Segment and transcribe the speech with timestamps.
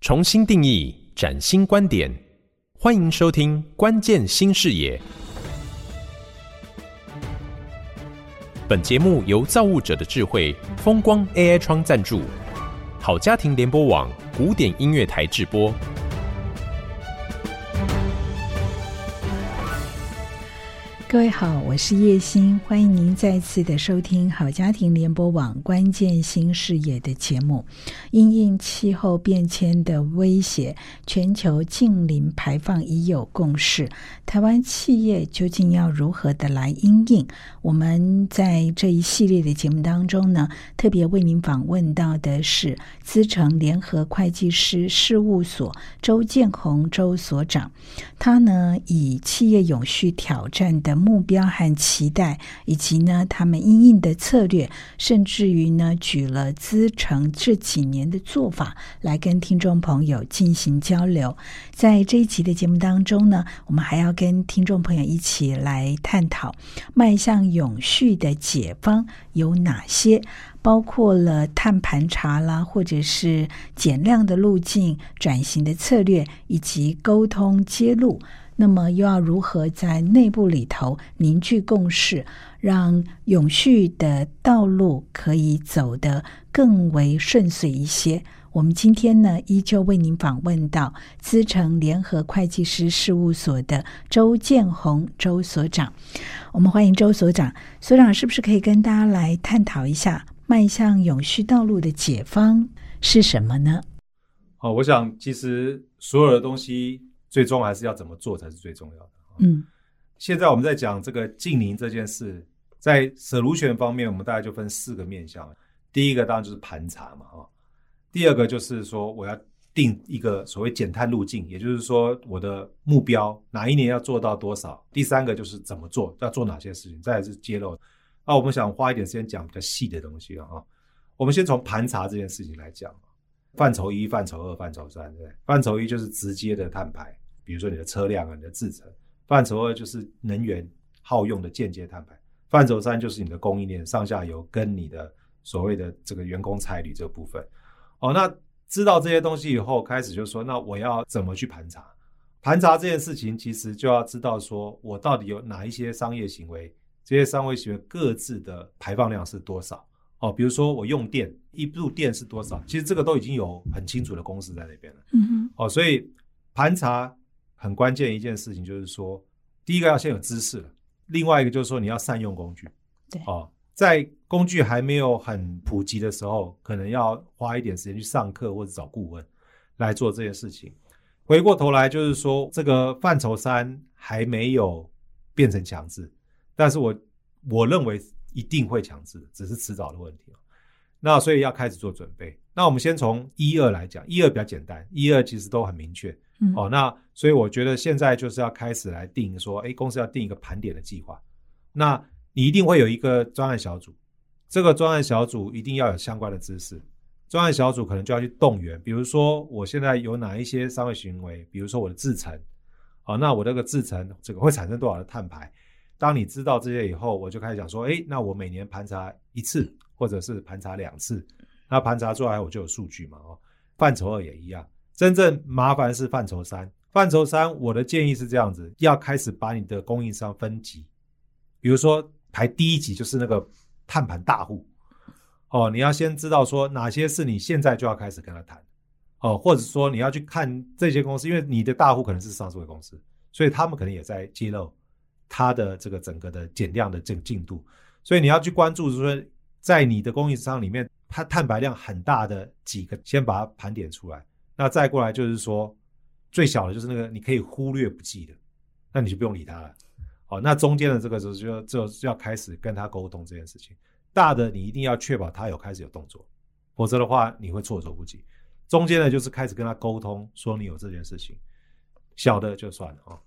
[0.00, 2.10] 重新定义，崭新观点，
[2.72, 4.96] 欢迎收听《关键新视野》。
[8.66, 12.22] 本节目由造物者的智慧风光 AI 窗赞助，
[12.98, 15.70] 好家庭联播网古典音乐台制播。
[21.10, 27.64] 各位好，我是叶欣，欢迎您再次的收听好家庭联播网关键新视野的节目。
[28.12, 30.76] 因应气候变迁的威胁，
[31.08, 33.88] 全球净零排放已有共识。
[34.24, 37.26] 台湾企业究竟要如何的来因应？
[37.60, 47.72] 我们在这一系列的节目当中呢，特别为您访问到的是资诚联合会计师事务所周建宏周所长。
[48.20, 61.36] 他呢，以企业永续挑战的目标和期待，以及呢他们应应的策略，甚至于呢举了资诚这几年的做法来跟听众朋友进行交流。
[61.72, 66.54] 在这一期的节目当中呢，我们还要跟听众朋友一起来探讨
[66.94, 70.20] 迈向永续的解方有哪些，
[70.60, 78.20] 包括了碳盘查啦，或者是减量的路径、转型的策略，以及沟通揭露。
[78.60, 82.22] 那么又要如何在内部里头凝聚共识，
[82.58, 86.22] 让永续的道路可以走得
[86.52, 88.22] 更为顺遂一些？
[88.52, 95.90] 我们今天呢，依旧为您访问到资诚联合会计师事务所的周建宏周所长。
[96.52, 97.50] 我们欢迎周所长，
[97.80, 102.68] 所长是不是可以跟大家来探讨一下迈向永续道路的解方
[103.00, 103.80] 是什么呢？
[104.58, 107.00] 好，我想其实所有的东西。
[107.30, 109.10] 最终还是要怎么做才是最重要的。
[109.38, 109.64] 嗯，
[110.18, 112.46] 现在我们在讲这个静宁这件事，
[112.78, 115.48] 在 solution 方面，我们大概就分四个面向。
[115.92, 117.48] 第一个当然就是盘查嘛，哈。
[118.12, 119.38] 第二个就是说我要
[119.72, 124.84] 定一个所谓减碳路径，也就是说我的目标哪一年要做到多少。
[124.92, 127.00] 第三个就是怎么做，要做哪些事情。
[127.00, 127.78] 再来是揭露。
[128.26, 130.46] 那我们想花一点时间讲比较细的东西啊。
[131.16, 132.92] 我们先从盘查这件事情来讲。
[133.54, 135.26] 范畴一、范畴二、范畴三，对。
[135.44, 137.16] 范畴一就是直接的碳排。
[137.50, 138.86] 比如说你的车辆啊，你的制程，
[139.26, 140.64] 范畴二就是能源
[141.02, 142.16] 耗用的间接碳排，
[142.48, 145.12] 范畴三就是你的供应链上下游跟你的
[145.42, 147.44] 所谓的这个员工差旅这个部分。
[147.98, 148.32] 哦，那
[148.68, 151.84] 知道这些东西以后，开始就是说，那我要怎么去盘查？
[152.40, 156.72] 盘查这件事情，其实就要知道说我到底有哪一些商业行为，
[157.04, 159.84] 这些商业行为各自的排放量是多少？
[160.20, 162.62] 哦，比如说我用电，一度电是多少？
[162.64, 165.00] 其实这个都已经有很清楚的公式在那边了。
[165.14, 165.50] 嗯哼。
[165.56, 166.08] 哦，所以
[166.54, 167.12] 盘查。
[167.62, 169.22] 很关键一件事情就是说，
[169.66, 170.74] 第一个要先有知识了，
[171.08, 172.66] 另外一个就是说你要善用工具。
[173.10, 179.22] 对，哦，在工具还没有很普及的时候，可能要花一点时间去上课或者找顾问
[179.76, 180.72] 来做这件事情。
[181.26, 184.90] 回过头来就是说，这个范畴三还没有
[185.34, 186.10] 变成强制，
[186.56, 186.98] 但是我
[187.50, 188.00] 我认为
[188.32, 190.32] 一定会强制，只是迟早的问题。
[191.00, 192.38] 那所以要开始做准备。
[192.54, 196.16] 那我们先从一二来讲，一二比较简单，一二其实都很明确。
[196.40, 201.20] 嗯、哦，那所以我觉得现在就是要开始来定说，哎，公司要定一个盘点的计划。
[201.72, 202.02] 那
[202.32, 203.94] 你一定会有一个专案小组，
[204.48, 206.80] 这个专案小组一定要有相关的知识。
[207.28, 212.32] 专案小组可能就要去动员，比如说我现在有哪一些商业行为，比如说我的制程，
[213.02, 215.50] 好、哦，那我这个制程这个会产生多少的碳排？
[215.96, 221.22] 当你知道这些以后，我就开始讲说，哎，那我每年盘查一次，或者是盘查两次，
[221.68, 223.38] 那盘查出来我就有数据嘛，哦，
[223.76, 224.66] 范畴二也一样。
[224.94, 230.86] 真正麻烦是范畴三，范畴三，我的建议是这样子，要开始把你的供应商分级，
[231.60, 233.46] 比如说排第一级就是那个
[233.86, 234.66] 碳盘大户，
[235.50, 238.58] 哦，你要先知道说哪些是你现在就要开始跟他谈，
[239.18, 242.98] 哦，或者说你要去看这些公司，因为你的大户可能是上市公司，
[243.32, 244.72] 所以他们可能也在揭露
[245.28, 247.62] 他的这个整个的减量的这个进度，
[248.02, 249.22] 所以你要去关注，说
[249.60, 254.24] 在你的供应商里面，它碳排量很大的几个，先把它盘点出来。
[254.56, 255.74] 那再过来就是说，
[256.32, 258.34] 最小的就是那个你可以忽略不计的，
[258.92, 259.74] 那你就不用理他了。
[260.26, 263.76] 好，那中间的这个时候就就要开始跟他沟通这件事情。
[264.12, 266.26] 大的你一定要确保他有开始有动作，
[266.74, 268.24] 否则的话你会措手不及。
[268.68, 271.36] 中间的就是开始跟他沟通，说你有这件事情。
[272.16, 273.18] 小的就算了啊。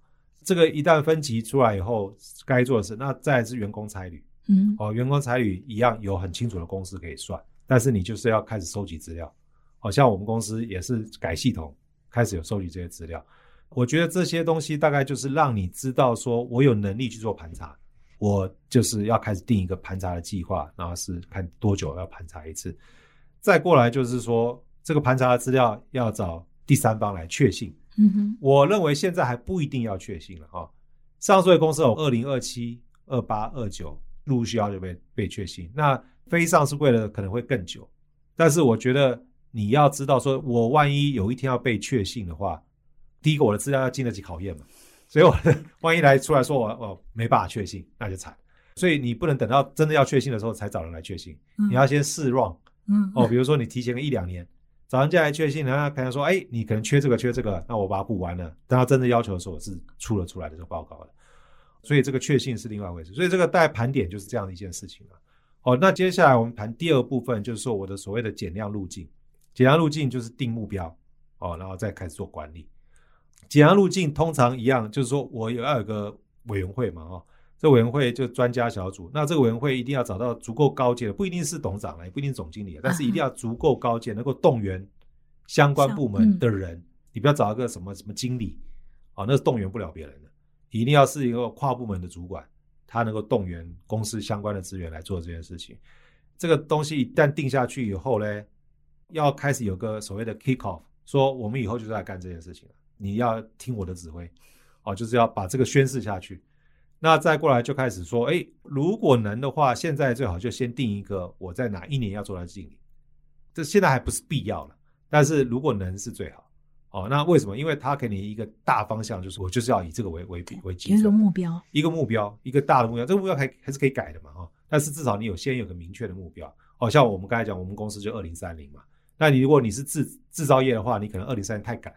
[0.43, 2.15] 这个一旦分级出来以后，
[2.45, 4.23] 该做的事，那再是员工差旅。
[4.47, 9.33] 嗯，哦，员工彩礼一样有很清楚的公式可以算，但是你就是要开始收集资料。
[9.79, 11.75] 好像我们公司也是改系统，
[12.09, 13.25] 开始有收集这些资料。
[13.69, 17.75] 我觉得这些东西大概就是让你知道，说我有能力去做盘查，
[18.19, 22.77] 我就是要开始定一个盘查的计划，然后是看多久要盘查一次。
[23.39, 27.75] 再过来就是说，这个盘查的资料要找第三方来确信。
[27.97, 30.69] 嗯哼，我认为现在还不一定要确信了哈。
[31.19, 37.89] 上市柜公司有二零二七、二八、二九陆陆续续要就被被确信，那飞上市柜的可能会更久。
[38.35, 39.21] 但是我觉得
[39.51, 42.61] 你要知道，说我万一有一天要被确信的话，
[43.21, 44.65] 第一个我的资料要经得起考验嘛。
[45.07, 45.35] 所以我
[45.81, 48.35] 万一来出来说我我没办法确信，那就惨。
[48.75, 52.53] 所以你不能等到真的要确信的时候才找人来确信，嗯、你要先试 run。
[52.87, 54.47] 嗯哦，比如说你提前个一两年。
[54.89, 58.43] 找人家来确信，然后可能说：“哎、欸，你可能缺这个，缺这个，那我把它补完了。
[58.67, 61.09] 等他真的要求的时候，我是出了出来的这个报告了。
[61.83, 63.13] 所以这个确信是另外一回事。
[63.13, 65.19] 所以这个大概盘点就是这样的一件事情了。
[65.61, 69.07] 哦，那接下来我们谈第二部分，就是说我的所谓的减量路径。
[69.53, 70.97] 减量路径就是定目标，
[71.37, 72.67] 哦，然后再开始做管理。
[73.47, 77.23] 减量路径通常一样，就是说我有要有个委员会嘛，哦。”
[77.59, 84.85] 这委员会就专家小组，那这个委员会一定要找到足够高阶的，不一定是董事长了，也不一定是总经理，但是一定要足够高阶，能够动员
[85.47, 86.75] 相关部门的人。
[86.75, 86.83] 嗯、
[87.13, 88.59] 你不要找一个什么什么经理，
[89.13, 90.22] 啊，那是动员不了别人的。
[90.79, 92.43] 一定要是一个跨部门的主管，
[92.87, 95.77] 他能够动员公司相关的资源来做这件事情。
[96.35, 98.43] 这个东西一旦定下去以后呢，
[99.11, 104.27] 要开始有个所谓的 kick off，说我们以后就是来干这件事情了，你要听我的指挥，
[104.81, 106.43] 哦，就是要把这个宣誓下去。
[106.99, 112.79] 那再过来就开始说，哎，如果能的话，现在最好就先定一个我在哪一年要做到经理，
[113.53, 114.75] 这现在还不是必要了，
[115.07, 116.49] 但是如果能是最好。
[116.93, 117.57] 哦，那为什么？
[117.57, 124.49] 因为他给你一个大方向，就是我就是要以这个为为为基础，一个目标，一个目标，一个大的目标，这个目标还还是可以改的嘛，哈。
[124.69, 126.55] 但是至少你有先有个明确的目标。
[126.77, 128.81] 哦，像我们刚才讲，我们公司就二零三零嘛。
[129.17, 131.93] 那你如果你是制制造业的话，你可能二零三零太赶。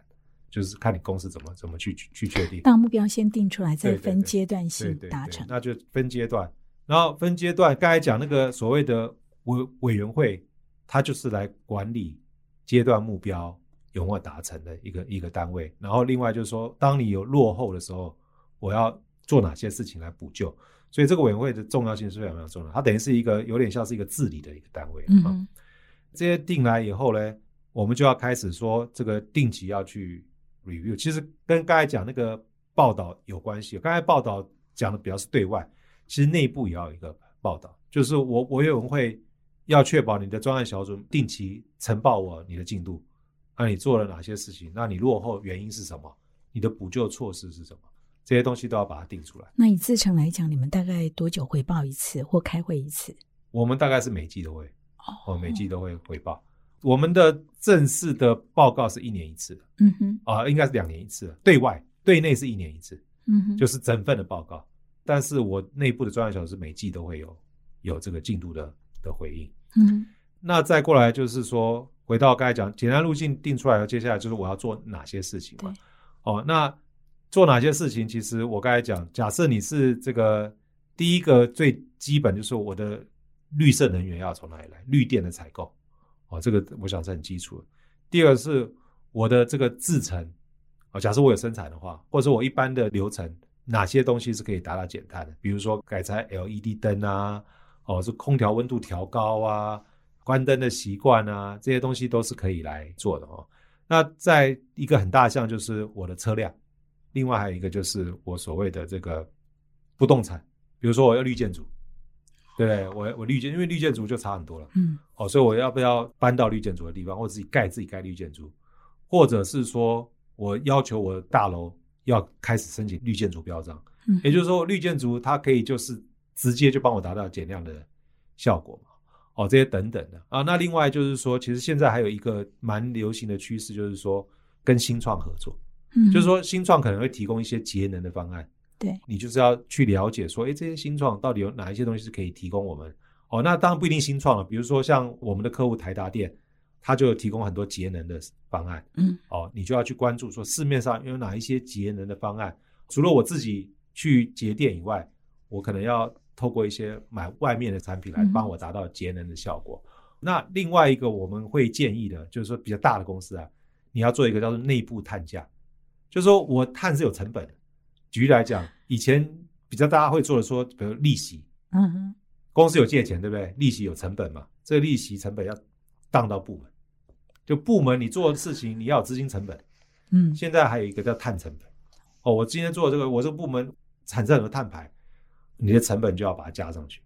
[0.49, 5.45] 就是看你公司怎么怎么去去确定，大目标先定出来，再分阶段性达成。
[5.47, 6.49] 那就分阶段，
[6.85, 7.75] 然后分阶段。
[7.75, 10.41] 刚才讲那个所谓的委委员会，
[10.87, 12.17] 它就是来管理
[12.65, 13.55] 阶段目标
[13.91, 15.73] 有没有达成的一个一个单位。
[15.79, 18.15] 然后另外就是说，当你有落后的时候，
[18.59, 20.55] 我要做哪些事情来补救。
[20.89, 22.71] 所以这个委员会的重要性是非常非常重要。
[22.71, 25.03] 它等于是一个有点像是一个治理的一个单位。
[25.07, 25.47] 嗯哼，
[26.13, 27.35] 这些定来以后呢，
[27.73, 30.25] 我们就要开始说这个定期要去。
[30.67, 32.37] review 其实跟刚才讲那个
[32.75, 33.79] 报道有关系。
[33.79, 34.45] 刚才报道
[34.75, 35.65] 讲的比较是对外，
[36.07, 39.17] 其实内部也要有一个报道，就是我我委员会
[39.67, 43.01] 要确保你的专案小组定期呈报我你的进度，
[43.57, 44.71] 那你做了哪些事情？
[44.75, 46.15] 那你落后原因是什么？
[46.51, 47.79] 你的补救措施是什么？
[48.23, 49.47] 这些东西都要把它定出来。
[49.55, 53.15] 那以自成来讲，你们大概多久回报一次或开会一次？
[53.51, 54.69] 我们大概是每季都会，
[55.25, 56.43] 哦，每季都会回报。
[56.83, 61.33] 我们的正式的报告是一年一次的，嗯哼，啊，应该是两年一次的。
[61.43, 64.63] 对外、对内是一年一次，嗯哼，就是整份的报告。
[65.05, 67.35] 但是我内部的专案小组是每季都会有
[67.81, 68.71] 有这个进度的
[69.01, 70.05] 的回应，嗯哼。
[70.39, 75.73] 那再过来就是说，回到刚才讲，简单路径定出来了，接下来就是我要做哪些事情嘛？
[76.23, 76.73] 哦，那
[77.29, 78.07] 做哪些事情？
[78.07, 80.55] 其实我刚才讲，假设你是这个
[80.95, 83.05] 第一个最基本就是我的
[83.57, 84.81] 绿色能源要从哪里来？
[84.87, 85.69] 绿电的采购。
[86.29, 87.65] 哦，这个我想是很基础的。
[88.09, 88.73] 第二个是
[89.11, 90.25] 我的这个制程，
[90.93, 93.29] 哦，假设我有生产的话，或者说我一般的流程，
[93.65, 95.35] 哪些东西是可以达到减碳的？
[95.41, 97.43] 比如说改采 LED 灯啊，
[97.83, 99.81] 哦，是空调温度调高啊，
[100.27, 103.47] 关灯的习惯啊，这些东西都是可以来做的哦。
[103.87, 106.53] 那在一个很大项就是我的车辆，
[107.13, 109.25] 另外还有一个就是我所谓的这个
[109.95, 110.37] 不动产，
[110.81, 111.65] 比如说我要绿建筑。
[112.57, 118.51] 对，我我绿建，因为绿建筑就差很多了，嗯，哦，所以我要不要搬到绿建筑的地方，或自己盖自己盖绿建筑，
[119.07, 126.03] 或者是说我要求我的大楼要开始申请绿建筑标章，嗯，也就是说绿建筑它可以就是
[126.35, 127.81] 直接就帮我达到减量的
[128.35, 128.89] 效果嘛，
[129.37, 134.27] 哦，这些等等的啊，那另外就是说，其实现在还有一个蛮流行的趋势，就是说
[134.63, 135.55] 跟新创合作，
[135.95, 138.49] 嗯，就是说新创可能会提供一些节能的方案。
[138.79, 142.91] 对，你就是要去了解说，哎，这些新创到底有哪一些东西是可以提供我们？
[143.29, 146.35] 哦，那当然不一定新创了，比如说像我们的客户台达电，
[146.81, 148.83] 他就有提供很多节能的方案。
[148.95, 152.55] 嗯，哦，你就要去关注说市面上有哪一些节能的方案。
[152.89, 155.07] 除了我自己去节电以外，
[155.49, 159.83] 我可能要透过一些买外面的产品来帮我达到节能的效果。
[159.85, 159.91] 嗯。
[160.21, 163.45] 那另外一个我们会建议的，就是说比较大的公司啊，
[163.91, 165.45] 你要做一个叫做内部碳价，
[166.09, 167.53] 就是说我碳是有成本的。
[168.09, 169.27] 举例来讲，以前
[169.67, 172.15] 比较大家会做的说，比如利息，嗯哼，
[172.53, 173.53] 公司有借钱，对不对？
[173.57, 174.47] 利息有成本嘛？
[174.63, 175.55] 这个利息成本要
[176.09, 176.71] 当到部门，
[177.45, 179.59] 就部门你做的事情，你要有资金成本，
[180.11, 181.67] 嗯，现在还有一个叫碳成本，
[182.23, 183.71] 哦，我今天做的这个，我这个部门
[184.05, 184.89] 产生很多碳排，
[185.57, 187.01] 你的成本就要把它加上去，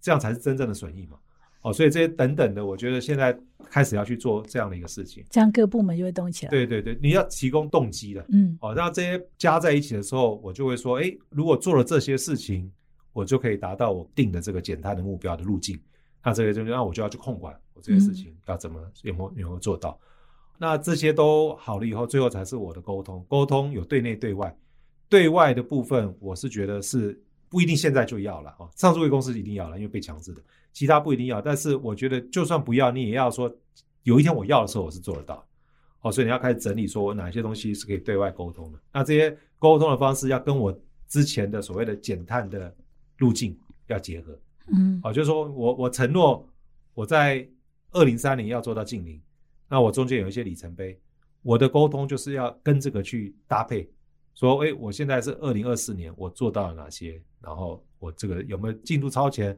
[0.00, 1.18] 这样才是真正的损益嘛。
[1.62, 6.50] 哦，所以这些等等的，我觉得现在开始要去做这样的一个事情，这样各部门就会动起来。
[6.50, 12.72] 对对对，你要提供动机的，嗯，哦，那这些加在一起的时候，我就会说，哎，如果做了这些事情，
[13.12, 15.78] 我就可以达到我定的这个减碳的目标的路径。
[16.24, 19.98] 那这个就那我就要去控管我这些事情要怎么有没有有没有做到。
[20.58, 23.22] 那这些都好了以后，最后才是我的沟通。
[23.28, 24.54] 沟通有对内对外，
[25.10, 27.18] 对外的部分，我是觉得是
[27.50, 28.70] 不一定现在就要了啊。
[28.76, 30.40] 上市柜公司一定要了，因为被强制的。
[30.72, 33.52] 其他不一定要，但是我觉得就算不要，你也要说
[34.04, 35.44] 有一天我要的时候，我是做得到。
[36.02, 38.78] 哦，所以你要开始整理，说我哪些东西是可以对外沟通的。
[38.92, 40.72] 那这些沟通的方式要跟我
[41.08, 42.74] 之前的所谓的减碳的
[43.18, 44.38] 路径要结合。
[44.72, 46.48] 嗯，哦，就是说我我承诺
[46.94, 47.46] 我在
[47.90, 49.20] 二零三零要做到净零，
[49.68, 50.98] 那我中间有一些里程碑，
[51.42, 53.90] 我的沟通就是要跟这个去搭配，
[54.34, 59.56] 说，哎，我现在是二零二四年，我做到了哪些，然后我这个有没有进度超前。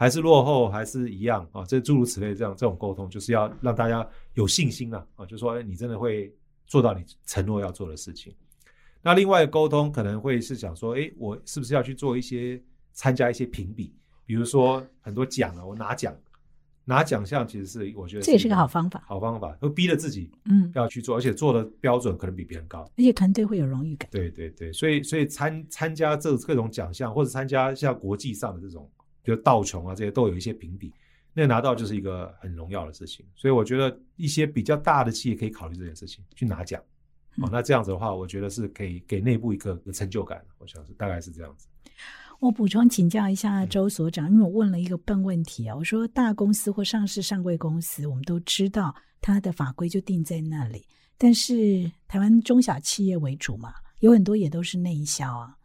[0.00, 1.64] 还是落后，还是一样啊？
[1.66, 5.04] 这诸如此类，这样这种沟通，就是要让大家有信心啊！
[5.16, 6.32] 啊，就说，你真的会
[6.68, 8.32] 做到你承诺要做的事情。
[9.02, 13.92] 那另外沟通可能会是想说，哎，我是不是要去做一些参加一些评比？
[14.24, 16.16] 比如说很多奖啊，我拿奖
[16.88, 24.08] 拿奖项，其实是我觉得这也是个好方法，好方法，会逼着自己嗯要去做，而且做的标准可能比别人高，而且团队会有荣誉感。
[24.10, 28.90] 对对对，所以所以参参加这各种奖项，或者参加像国际上的这种。
[29.20, 30.90] 比如道琼啊，这些都有一些评比，
[31.34, 33.26] 那拿到就是一个很荣耀的事情。
[33.36, 36.82] 所以我觉得一些比较大的企业可以考虑这件事情，去拿奖。
[37.36, 40.42] 嗯、哦，那这样子的话，我觉得是可以给内部一个成就感。
[40.56, 41.68] 我想是大概是这样子。
[42.40, 55.56] 我补充请教一下周所长，因为我问了一个笨问题啊，我说大公司或上市上柜公司，我们都知道它的法规就定在那里，但是台湾中小企业为主嘛，有很多也都是内销啊。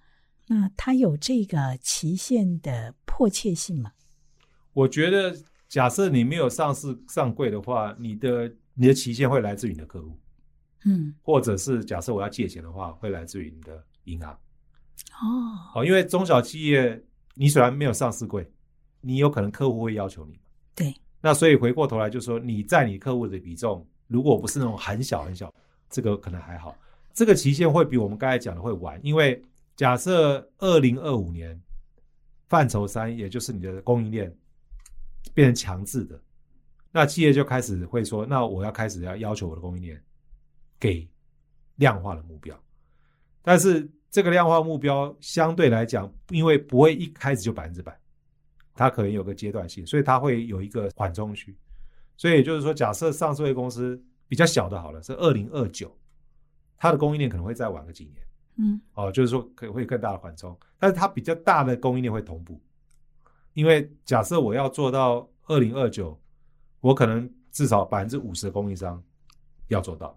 [0.47, 3.91] 那它有这个期限的迫切性吗？
[4.73, 5.37] 我觉得，
[5.69, 10.19] 假设你没有上市上柜的话，你的你的期限会来自于你的客户，
[10.85, 14.35] 嗯，或者是假设我要借钱的话，会来自于你的银行。
[15.11, 17.01] 哦，好，因为中小企业
[17.33, 18.49] 你虽然没有上市柜，
[19.01, 20.39] 你有可能客户会要求你。
[20.75, 25.53] 对，那所以回过头来就说，你在你客户的比重，如果不是那种很小很小，
[25.89, 26.75] 这个可能还好。
[27.13, 29.43] 这个期限会比我们刚才讲的会晚，因为。
[29.75, 31.59] 假设二零二五年
[32.47, 34.31] 范畴三，也就是你的供应链
[35.33, 36.21] 变成强制的，
[36.91, 39.99] 那企业就开始会说：“那我要开始要要求我的供应链
[40.79, 41.09] 给
[41.77, 42.55] 量化的目标。”
[43.41, 47.99] 但是这个量化目标相对来讲，因为不会一开始就百分之百，
[48.75, 51.57] 它可能有个阶段性，所以它会有一个缓冲区。
[52.15, 55.91] 所以也就是说，假设上市会公司比较小的，好了，是二零二九，
[56.77, 58.15] 它的供应链可能会再晚个几年。
[58.57, 62.61] 嗯，哦，就是说可会更大的缓冲，但是它比较大的供应链会同步，
[63.53, 66.15] 因为假设我要做到二零二九，
[66.81, 69.03] 我可能至少百分之五十的供应商
[69.69, 70.15] 要做到，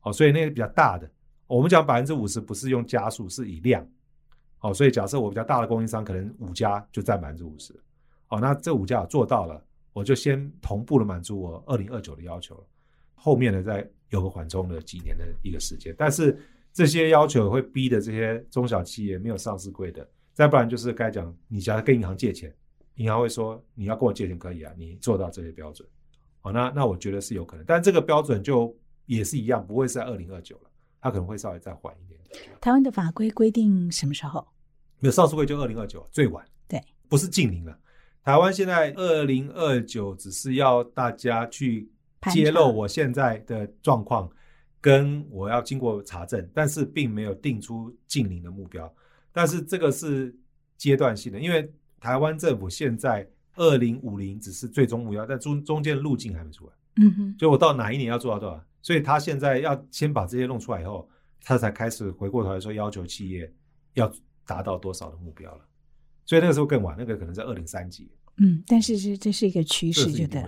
[0.00, 1.06] 哦，所以那个比较大的，
[1.46, 3.86] 我们讲百分之五十不是用加数，是以量，
[4.60, 7.74] 哦，所以假设我比较大的供应商可能五家就占百分之五十，
[8.28, 12.64] 哦，那这五家做到了，我就先同步的满足我二零二九的要求了，
[13.14, 16.38] 后面呢再有个缓冲的几年的一个时间，但是。
[16.76, 22.52] 这些要求会逼的这些中小企业没有上市规的，再不然就是该讲，你假如跟银行借钱，
[22.96, 25.88] 银行会说你要跟我借钱可以啊，你做到这些标准，
[26.40, 30.70] 好，那那我觉得是有可能，但这个标准就也是一样，不会是在二零二九了，
[31.04, 32.18] 它可能会稍微再缓一点。
[32.62, 34.44] 台湾的法规规定什么时候？
[35.00, 37.78] 没有上市会就二零二九最晚，对，不是近零了。
[38.22, 41.90] 台湾现在二零二九只是要大家去
[42.32, 44.28] 揭露我现在的状况。
[44.80, 48.94] 跟我要经过查证，但是并没有定出近零的目标，
[49.32, 50.36] 但是这个是
[50.76, 56.72] 阶段性的，因为台湾政府现在二零五零只是最终目标，但中中间的路径还没出来。
[56.96, 58.62] 嗯哼，所以我到哪一年要做到多少？
[58.84, 61.08] 所以他现在要先把这些弄出来以后，
[61.42, 63.50] 他才开始回过头来说要求企业
[63.94, 64.12] 要
[64.46, 65.64] 达到多少的目标了。
[66.26, 68.10] 所以那个时候更晚，那个可能在二零三几。
[68.36, 70.44] 嗯，但是这这是一个趋势，就对。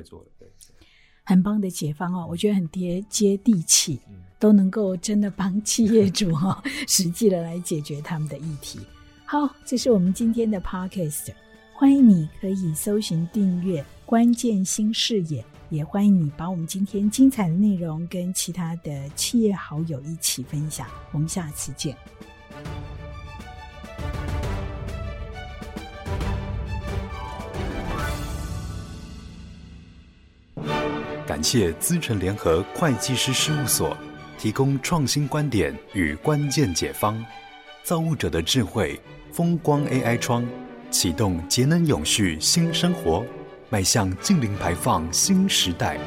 [1.25, 3.99] 很棒的解放哦，我觉得很接接地气，
[4.39, 8.79] 都能够真的帮企业主哈、哦，实际的来解决他们的议题。
[9.25, 11.33] 好，这是我们今天的 Podcast，
[11.75, 20.87] 欢迎你可以搜寻订阅关键新视野，也欢迎你把我们今天精彩的内容跟其他的企业好友一起分享。
[21.13, 21.97] 我们下次见。
[31.27, 33.95] 感谢资诚联合会计师事务所
[34.39, 37.23] 提供创新观点与关键解方，
[37.83, 38.99] 造物者的智慧，
[39.33, 40.47] 风光 AI 窗
[40.91, 43.27] 启动节能永续新生活。
[43.69, 45.99] 迈向净零排放新时代。